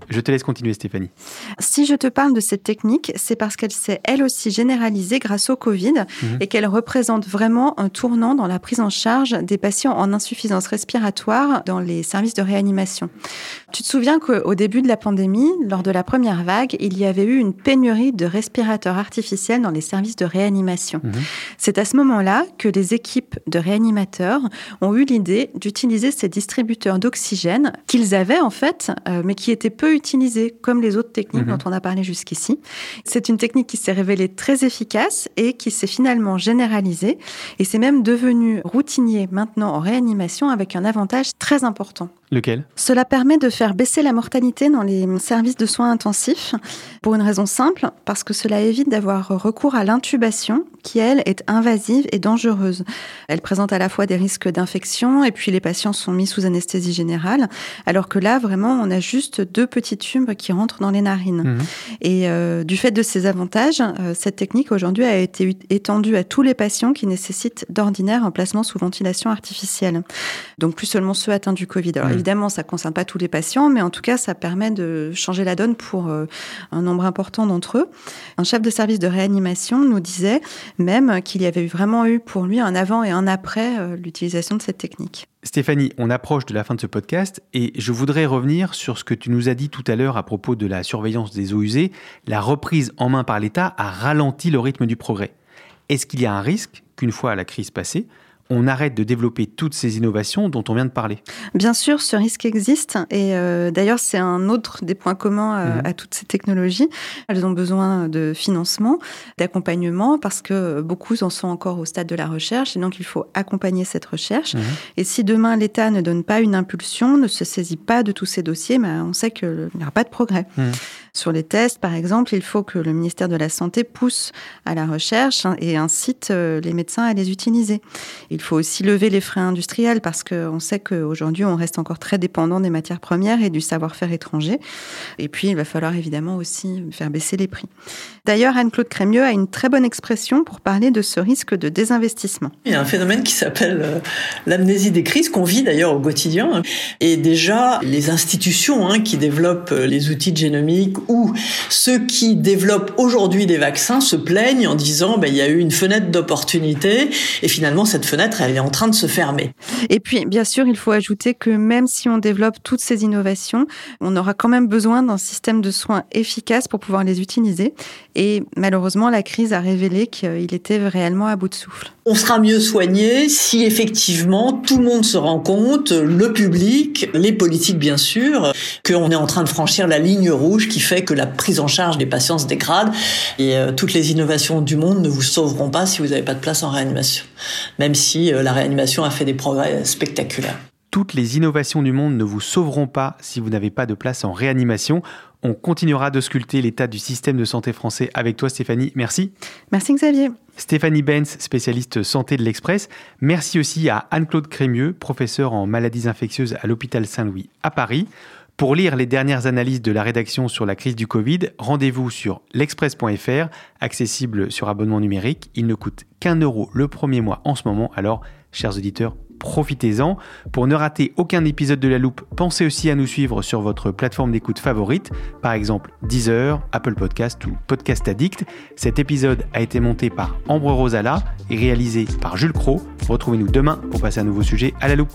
Je 0.08 0.20
te 0.20 0.32
laisse 0.32 0.44
continuer, 0.44 0.74
Stéphanie. 0.74 1.10
Si 1.58 1.88
je 1.88 1.96
te 1.96 2.06
parle 2.06 2.34
de 2.34 2.40
cette 2.40 2.62
technique, 2.62 3.12
c'est 3.16 3.36
parce 3.36 3.56
qu'elle 3.56 3.72
s'est 3.72 4.02
elle 4.04 4.22
aussi 4.22 4.52
généralisée 4.52 5.18
grâce 5.18 5.50
au 5.50 5.56
Covid 5.56 5.94
mhm. 5.94 6.38
et 6.42 6.48
qu'elle 6.48 6.68
représente 6.68 7.28
vraiment 7.28 7.80
un 7.80 7.90
tournant 7.90 8.36
dans 8.36 8.46
la 8.46 8.60
prise 8.60 8.80
en 8.80 8.92
charge 8.92 9.32
des 9.32 9.58
patients 9.58 9.98
en 9.98 10.14
insuffisance 10.14 10.68
respiratoire 10.68 11.64
dans 11.66 11.80
les 11.80 12.04
services 12.04 12.36
de 12.36 12.44
réanimation. 12.44 13.10
Tu 13.72 13.82
te 13.82 13.88
souviens 13.88 14.20
qu'au 14.20 14.54
début 14.54 14.84
de 14.84 14.88
la 14.88 14.98
pandémie, 14.98 15.52
lors 15.68 15.82
de 15.82 15.90
la 15.90 16.04
première 16.04 16.44
vague, 16.44 16.76
il 16.80 17.00
y 17.00 17.06
avait 17.06 17.26
eu 17.26 17.38
une 17.38 17.54
pénurie 17.54 18.12
de 18.12 18.26
respirateurs 18.26 18.98
artificiels 19.00 19.64
dans 19.64 19.72
les 19.72 19.82
services 19.82 20.16
de 20.16 20.26
réanimation. 20.26 21.02
Mhm. 21.04 21.14
C'est 21.58 21.80
à 21.80 21.86
ce 21.86 21.98
moment-là 21.98 22.46
que 22.60 22.70
les 22.70 22.94
équipes 22.94 23.40
de 23.48 23.58
réanimateurs 23.58 24.42
ont 24.82 24.94
eu 24.94 25.06
l'idée 25.06 25.50
d'utiliser 25.56 25.95
ces 26.12 26.30
distributeurs 26.30 27.00
d'oxygène 27.00 27.74
qu'ils 27.88 28.16
avaient 28.16 28.40
en 28.40 28.50
fait, 28.50 28.92
euh, 29.08 29.22
mais 29.24 29.36
qui 29.36 29.52
étaient 29.52 29.70
peu 29.70 29.94
utilisée 29.94 30.56
comme 30.62 30.82
les 30.82 30.98
autres 30.98 31.12
techniques 31.12 31.46
mhm. 31.46 31.58
dont 31.58 31.70
on 31.70 31.72
a 31.72 31.82
parlé 31.82 32.04
jusqu'ici. 32.04 32.60
C'est 33.04 33.30
une 33.30 33.38
technique 33.38 33.68
qui 33.68 33.78
s'est 33.78 33.92
révélée 33.92 34.30
très 34.30 34.66
efficace 34.66 35.30
et 35.38 35.54
qui 35.54 35.72
s'est 35.72 35.88
finalement 35.88 36.38
généralisée 36.38 37.18
et 37.60 37.64
c'est 37.64 37.80
même 37.80 38.04
devenu 38.04 38.62
routinier 38.64 39.28
maintenant 39.32 39.74
en 39.74 39.80
réanimation 39.80 40.50
avec 40.50 40.76
un 40.76 40.86
avantage 40.86 41.32
très 41.40 41.64
important. 41.64 42.10
Lequel? 42.32 42.66
Cela 42.76 43.06
permet 43.06 43.38
de 43.38 43.50
faire 43.50 43.76
baisser 43.76 44.02
la 44.02 44.12
mortalité 44.12 44.70
dans 44.70 44.82
les 44.82 45.06
services 45.20 45.58
de 45.58 45.66
soins 45.66 45.92
intensifs 45.92 46.56
pour 47.02 47.16
une 47.16 47.22
raison 47.22 47.46
simple, 47.46 47.90
parce 48.04 48.24
que 48.24 48.34
cela 48.34 48.62
évite 48.62 48.90
d'avoir 48.90 49.28
recours 49.28 49.76
à 49.76 49.84
l'intubation 49.84 50.66
qui, 50.84 51.00
elle, 51.00 51.24
est 51.26 51.44
invasive 51.48 52.06
et 52.12 52.20
dangereuse. 52.20 52.84
Elle 53.28 53.42
présente 53.42 53.74
à 53.74 53.80
la 53.80 53.90
fois 53.90 54.06
des 54.06 54.16
risques 54.16 54.48
d'infection 54.48 55.24
et 55.24 55.32
puis 55.32 55.52
les 55.52 55.60
patients 55.60 55.94
sont 55.94 56.12
mis 56.12 56.28
sous 56.28 56.46
anesthésie 56.46 56.94
générale, 56.94 57.50
alors 57.86 58.08
que 58.08 58.20
là, 58.20 58.40
vraiment, 58.40 58.80
on 58.82 58.92
a 58.92 59.00
juste 59.00 59.42
deux 59.42 59.68
petits 59.68 59.98
tubes 59.98 60.34
qui 60.34 60.52
rentrent 60.52 60.80
dans 60.80 60.92
les 60.92 61.02
narines. 61.02 61.44
Mhm. 61.44 61.58
Et 62.02 62.30
euh, 62.30 62.64
du 62.64 62.78
fait 62.78 62.92
de 62.92 63.02
ces 63.02 63.26
avantages, 63.26 63.82
euh, 63.82 64.14
cette 64.16 64.36
technique 64.36 64.72
aujourd'hui 64.72 65.04
a 65.04 65.18
été 65.18 65.58
étendue 65.70 66.16
à 66.16 66.24
tous 66.24 66.44
les 66.44 66.54
patients 66.54 66.94
qui 66.94 67.08
nécessitent 67.08 67.66
d'ordinaire 67.70 68.24
un 68.24 68.32
placement 68.32 68.64
sous 68.64 68.78
ventilation 68.78 69.30
artificielle. 69.30 70.04
Donc 70.60 70.76
plus 70.76 70.88
seulement 70.88 71.14
ceux 71.14 71.32
atteints 71.32 71.54
du 71.54 71.68
Covid. 71.68 71.94
Alors 71.96 72.15
évidemment, 72.16 72.50
ça 72.50 72.64
ne 72.64 72.68
concerne 72.68 72.94
pas 72.94 73.06
tous 73.06 73.18
les 73.18 73.28
patients, 73.28 73.70
mais 73.70 73.82
en 73.82 73.90
tout 73.90 74.02
cas, 74.02 74.18
ça 74.18 74.36
permet 74.36 74.72
de 74.72 75.12
changer 75.14 75.44
la 75.44 75.56
donne 75.56 75.76
pour 75.76 76.08
euh, 76.08 76.26
un 76.72 76.82
nombre 76.82 77.06
important 77.06 77.46
d'entre 77.46 77.78
eux. 77.78 77.90
Un 78.38 78.44
chef 78.44 78.62
de 78.62 78.70
service 78.70 79.00
de 79.00 79.08
réanimation 79.08 79.80
nous 79.80 80.00
disait 80.00 80.42
même 80.78 81.22
qu'il 81.22 81.42
y 81.42 81.46
avait 81.46 81.68
vraiment 81.68 82.06
eu 82.06 82.20
pour 82.20 82.46
lui 82.46 82.60
un 82.60 82.76
avant 82.76 83.04
et 83.04 83.12
un 83.12 83.28
après 83.28 83.80
euh, 83.80 83.96
l'utilisation 83.96 84.56
de 84.56 84.62
cette 84.62 84.78
technique. 84.78 85.28
Stéphanie, 85.44 85.92
on 86.00 86.10
approche 86.10 86.46
de 86.48 86.56
la 86.56 86.64
fin 86.64 86.74
de 86.74 86.82
ce 86.82 86.88
podcast 86.88 87.44
et 87.54 87.72
je 87.76 87.92
voudrais 87.92 88.26
revenir 88.26 88.74
sur 88.74 88.98
ce 88.98 89.04
que 89.04 89.14
tu 89.14 89.30
nous 89.30 89.48
as 89.48 89.54
dit 89.54 89.70
tout 89.70 89.84
à 89.88 89.96
l'heure 89.96 90.18
à 90.18 90.24
propos 90.24 90.56
de 90.56 90.66
la 90.66 90.82
surveillance 90.82 91.32
des 91.32 91.54
eaux 91.54 91.62
usées. 91.62 91.92
La 92.26 92.42
reprise 92.42 92.92
en 92.98 93.10
main 93.10 93.24
par 93.24 93.40
l'État 93.40 93.76
a 93.78 93.92
ralenti 93.92 94.50
le 94.50 94.60
rythme 94.60 94.88
du 94.88 94.96
progrès. 94.96 95.34
Est-ce 95.90 96.08
qu'il 96.08 96.22
y 96.22 96.26
a 96.26 96.34
un 96.34 96.42
risque 96.42 96.84
qu'une 96.96 97.12
fois 97.12 97.36
la 97.36 97.46
crise 97.46 97.70
passée, 97.70 98.08
on 98.50 98.68
arrête 98.68 98.94
de 98.94 99.04
développer 99.04 99.48
toutes 99.48 99.74
ces 99.74 99.98
innovations 99.98 100.50
dont 100.50 100.64
on 100.70 100.76
vient 100.76 100.86
de 100.86 100.92
parler 100.92 101.18
Bien 101.54 101.74
sûr, 101.74 102.02
ce 102.02 102.16
risque 102.16 102.46
existe 102.46 102.98
et 103.10 103.36
euh, 103.36 103.72
d'ailleurs 103.72 104.00
c'est 104.00 104.18
un 104.18 104.50
autre 104.50 104.84
des 104.84 104.96
points 104.96 105.16
communs 105.16 105.58
euh, 105.58 105.76
mhm. 105.76 105.82
à, 105.86 105.94
toutes 105.94 106.14
ces 106.14 106.26
technologies. 106.26 106.90
Elles 107.28 107.46
ont 107.46 107.52
besoin 107.52 108.08
de 108.08 108.34
financement, 108.36 109.00
d'accompagnement 109.38 110.20
parce 110.20 110.42
que 110.42 110.82
beaucoup 110.82 111.16
en 111.24 111.30
sont 111.30 111.48
encore 111.48 111.80
au 111.80 111.86
stade 111.86 112.08
de 112.08 112.16
la 112.16 112.28
recherche 112.28 112.78
et 112.78 112.80
donc 112.80 113.00
il 113.00 113.06
faut 113.06 113.26
accompagner 113.34 113.84
cette 113.84 114.06
recherche. 114.06 114.54
Mhm. 114.54 114.62
Et 114.98 115.04
si 115.04 115.24
demain 115.24 115.56
l'État 115.56 115.90
ne 115.90 116.02
donne 116.02 116.24
pas 116.24 116.40
une 116.40 116.56
impulsion, 116.56 117.18
ne 117.18 117.28
se 117.28 117.46
saisit 117.46 117.78
pas 117.78 118.04
de 118.04 118.12
tous 118.12 118.26
ces 118.26 118.44
dossiers, 118.44 118.78
ben, 118.78 119.06
on 119.10 119.14
sait 119.14 119.32
qu'il 119.32 119.70
n'y 119.76 119.82
aura 119.82 119.92
pas 119.92 120.04
de 120.04 120.10
progrès. 120.10 120.46
Mhm. 120.58 120.72
Sur 121.16 121.32
les 121.32 121.44
tests, 121.44 121.80
par 121.80 121.94
exemple, 121.94 122.36
il 122.36 122.42
faut 122.42 122.62
que 122.62 122.78
le 122.78 122.92
ministère 122.92 123.30
de 123.30 123.38
la 123.38 123.48
Santé 123.48 123.86
pousse 123.86 124.34
à 124.66 124.76
la 124.76 124.86
recherche 124.86 125.46
hein, 125.46 125.56
et 125.60 125.78
incite 125.78 126.28
euh, 126.30 126.60
les 126.60 126.74
médecins 126.74 127.04
à 127.04 127.14
les 127.14 127.32
utiliser. 127.32 127.80
Il 128.30 128.42
faut 128.42 128.58
aussi 128.58 128.84
lever 128.84 129.10
les 129.10 129.22
freins 129.22 129.48
industriels 129.48 130.02
parce 130.02 130.26
qu'on 130.26 130.60
sait 130.60 130.80
qu'aujourd'hui, 130.80 131.46
on 131.46 131.56
reste 131.56 131.80
encore 131.80 132.00
très 132.00 132.18
dépendant 132.18 132.60
des 132.60 132.70
matières 132.70 133.00
premières 133.00 133.42
et 133.42 133.50
du 133.50 133.62
savoir-faire 133.62 134.12
étranger. 134.12 134.60
Et 135.18 135.30
puis, 135.30 135.48
il 135.48 135.56
va 135.56 135.64
falloir 135.64 135.96
évidemment 135.96 136.36
aussi 136.36 136.84
faire 136.92 137.10
baisser 137.10 137.38
les 137.38 137.48
prix. 137.48 137.70
D'ailleurs, 138.26 138.58
Anne-Claude 138.58 138.90
Crémieux 138.90 139.24
a 139.24 139.32
une 139.32 139.48
très 139.48 139.70
bonne 139.70 139.86
expression 139.86 140.44
pour 140.44 140.60
parler 140.60 140.92
de 140.92 141.02
ce 141.02 141.22
risque 141.22 141.56
de 141.56 141.70
désinvestissement. 141.70 142.52
Il 142.66 142.74
y 142.74 142.76
a 142.76 142.82
un 142.82 142.86
phénomène 142.86 143.24
qui 143.24 143.32
s'appelle 143.32 143.80
euh, 143.82 144.00
l'amnésie 144.48 144.92
des 144.92 145.04
crises 145.04 145.30
qu'on 145.30 145.46
vit 145.46 145.64
d'ailleurs 145.64 145.96
au 145.96 146.00
quotidien. 146.02 146.62
Et 147.00 147.16
déjà, 147.16 147.80
les 147.84 148.10
institutions 148.10 148.90
hein, 148.90 149.00
qui 149.00 149.16
développent 149.16 149.72
euh, 149.72 149.86
les 149.86 150.10
outils 150.10 150.34
de 150.34 150.38
génomique 150.38 150.98
ou 151.08 151.34
ceux 151.70 152.00
qui 152.06 152.36
développent 152.36 152.94
aujourd'hui 152.98 153.46
des 153.46 153.58
vaccins 153.58 154.02
se 154.02 154.16
plaignent 154.16 154.68
en 154.68 154.76
disant 154.76 155.18
ben, 155.18 155.28
il 155.28 155.36
y 155.36 155.42
a 155.42 155.48
eu 155.48 155.60
une 155.60 155.72
fenêtre 155.72 156.12
d'opportunité 156.12 157.10
et 157.42 157.48
finalement 157.48 157.86
cette 157.86 158.06
fenêtre 158.06 158.42
elle 158.42 158.56
est 158.56 158.60
en 158.60 158.70
train 158.70 158.88
de 158.88 158.96
se 158.96 159.08
fermer. 159.08 159.54
Et 159.90 160.00
puis 160.00 160.26
bien 160.26 160.44
sûr 160.44 160.68
il 160.68 160.78
faut 160.78 160.92
ajouter 160.92 161.34
que 161.34 161.50
même 161.50 161.88
si 161.88 162.10
on 162.10 162.18
développe 162.18 162.56
toutes 162.64 162.82
ces 162.82 163.04
innovations, 163.04 163.68
on 164.02 164.16
aura 164.16 164.34
quand 164.34 164.50
même 164.50 164.68
besoin 164.68 165.04
d'un 165.04 165.18
système 165.18 165.62
de 165.62 165.72
soins 165.72 166.04
efficace 166.12 166.68
pour 166.68 166.80
pouvoir 166.80 167.04
les 167.04 167.22
utiliser 167.22 167.74
et 168.16 168.44
malheureusement 168.58 169.10
la 169.10 169.24
crise 169.24 169.54
a 169.54 169.60
révélé 169.60 170.08
qu'il 170.08 170.54
était 170.54 170.88
réellement 170.88 171.28
à 171.28 171.36
bout 171.36 171.50
de 171.50 171.56
souffle. 171.56 171.92
On 172.06 172.16
sera 172.16 172.40
mieux 172.40 172.60
soigné 172.60 173.30
si 173.30 173.64
effectivement 173.64 174.54
tout 174.54 174.78
le 174.78 174.84
monde 174.84 175.04
se 175.04 175.18
rend 175.18 175.40
compte, 175.40 175.92
le 175.92 176.34
public, 176.34 177.10
les 177.14 177.34
politiques 177.34 177.80
bien 177.80 177.98
sûr, 177.98 178.54
qu'on 178.86 179.10
est 179.10 179.16
en 179.16 179.26
train 179.26 179.44
de 179.44 179.50
franchir 179.50 179.88
la 179.88 180.00
ligne 180.00 180.30
rouge 180.30 180.68
qui 180.68 180.80
fait 180.80 180.95
fait 180.96 181.04
que 181.04 181.14
la 181.14 181.28
prise 181.28 181.60
en 181.60 181.68
charge 181.68 181.98
des 181.98 182.06
patients 182.06 182.38
se 182.38 182.48
dégrade. 182.48 182.92
Et 183.38 183.58
euh, 183.58 183.72
toutes 183.72 183.94
les 183.94 184.12
innovations 184.12 184.62
du 184.62 184.78
monde 184.78 185.02
ne 185.02 185.10
vous 185.10 185.22
sauveront 185.22 185.70
pas 185.70 185.86
si 185.86 186.02
vous 186.02 186.08
n'avez 186.08 186.24
pas 186.24 186.34
de 186.34 186.40
place 186.40 186.64
en 186.64 186.70
réanimation, 186.70 187.26
même 187.80 187.96
si 187.96 188.34
euh, 188.34 188.44
la 188.44 188.54
réanimation 188.54 189.04
a 189.04 189.10
fait 189.10 189.26
des 189.26 189.34
progrès 189.34 189.84
spectaculaires. 189.84 190.58
Toutes 190.92 191.14
les 191.14 191.36
innovations 191.36 191.84
du 191.84 191.92
monde 191.92 192.16
ne 192.16 192.24
vous 192.24 192.40
sauveront 192.40 192.88
pas 192.88 193.18
si 193.20 193.42
vous 193.42 193.50
n'avez 193.50 193.70
pas 193.70 193.86
de 193.86 193.94
place 193.94 194.24
en 194.24 194.32
réanimation. 194.32 195.04
On 195.44 195.54
continuera 195.54 196.10
de 196.10 196.22
sculpter 196.22 196.62
l'état 196.62 196.88
du 196.88 197.00
système 197.00 197.36
de 197.36 197.44
santé 197.44 197.74
français 197.74 198.10
avec 198.14 198.38
toi 198.38 198.48
Stéphanie. 198.48 198.94
Merci. 198.96 199.34
Merci 199.74 199.94
Xavier. 199.94 200.30
Stéphanie 200.56 201.02
Benz, 201.02 201.36
spécialiste 201.40 202.02
santé 202.04 202.38
de 202.38 202.44
l'Express. 202.44 202.88
Merci 203.20 203.60
aussi 203.60 203.90
à 203.90 204.08
Anne-Claude 204.10 204.48
Crémieux, 204.48 204.94
professeure 204.94 205.52
en 205.52 205.68
maladies 205.68 206.08
infectieuses 206.08 206.56
à 206.62 206.66
l'hôpital 206.66 207.06
Saint-Louis 207.06 207.50
à 207.62 207.72
Paris. 207.72 208.08
Pour 208.58 208.74
lire 208.74 208.96
les 208.96 209.06
dernières 209.06 209.48
analyses 209.48 209.82
de 209.82 209.92
la 209.92 210.02
rédaction 210.02 210.48
sur 210.48 210.66
la 210.66 210.76
crise 210.76 210.96
du 210.96 211.08
Covid, 211.08 211.40
rendez-vous 211.58 212.10
sur 212.10 212.42
l'express.fr, 212.54 213.50
accessible 213.82 214.50
sur 214.50 214.70
abonnement 214.70 215.02
numérique. 215.02 215.52
Il 215.56 215.68
ne 215.68 215.76
coûte 215.76 216.06
qu'un 216.22 216.38
euro 216.38 216.70
le 216.74 216.88
premier 216.88 217.20
mois 217.20 217.42
en 217.44 217.56
ce 217.56 217.68
moment, 217.68 217.92
alors, 217.98 218.22
chers 218.54 218.78
auditeurs, 218.78 219.18
profitez-en. 219.40 220.16
Pour 220.54 220.68
ne 220.68 220.76
rater 220.76 221.12
aucun 221.18 221.44
épisode 221.44 221.82
de 221.82 221.90
La 221.90 222.00
Loupe, 222.00 222.22
pensez 222.38 222.66
aussi 222.66 222.90
à 222.90 222.96
nous 222.96 223.08
suivre 223.08 223.42
sur 223.42 223.60
votre 223.60 223.92
plateforme 223.92 224.32
d'écoute 224.32 224.60
favorite, 224.60 225.12
par 225.42 225.52
exemple 225.52 225.92
Deezer, 226.04 226.66
Apple 226.72 226.96
Podcast 226.96 227.46
ou 227.46 227.58
Podcast 227.68 228.08
Addict. 228.08 228.46
Cet 228.78 229.00
épisode 229.00 229.44
a 229.52 229.60
été 229.60 229.82
monté 229.82 230.10
par 230.10 230.38
Ambre 230.48 230.72
Rosala 230.72 231.22
et 231.50 231.58
réalisé 231.58 232.06
par 232.22 232.38
Jules 232.38 232.54
Cro. 232.54 232.82
Retrouvez-nous 233.10 233.50
demain 233.50 233.82
pour 233.92 234.00
passer 234.00 234.22
un 234.22 234.24
nouveau 234.24 234.44
sujet 234.44 234.74
à 234.80 234.88
La 234.88 234.96
Loupe. 234.96 235.12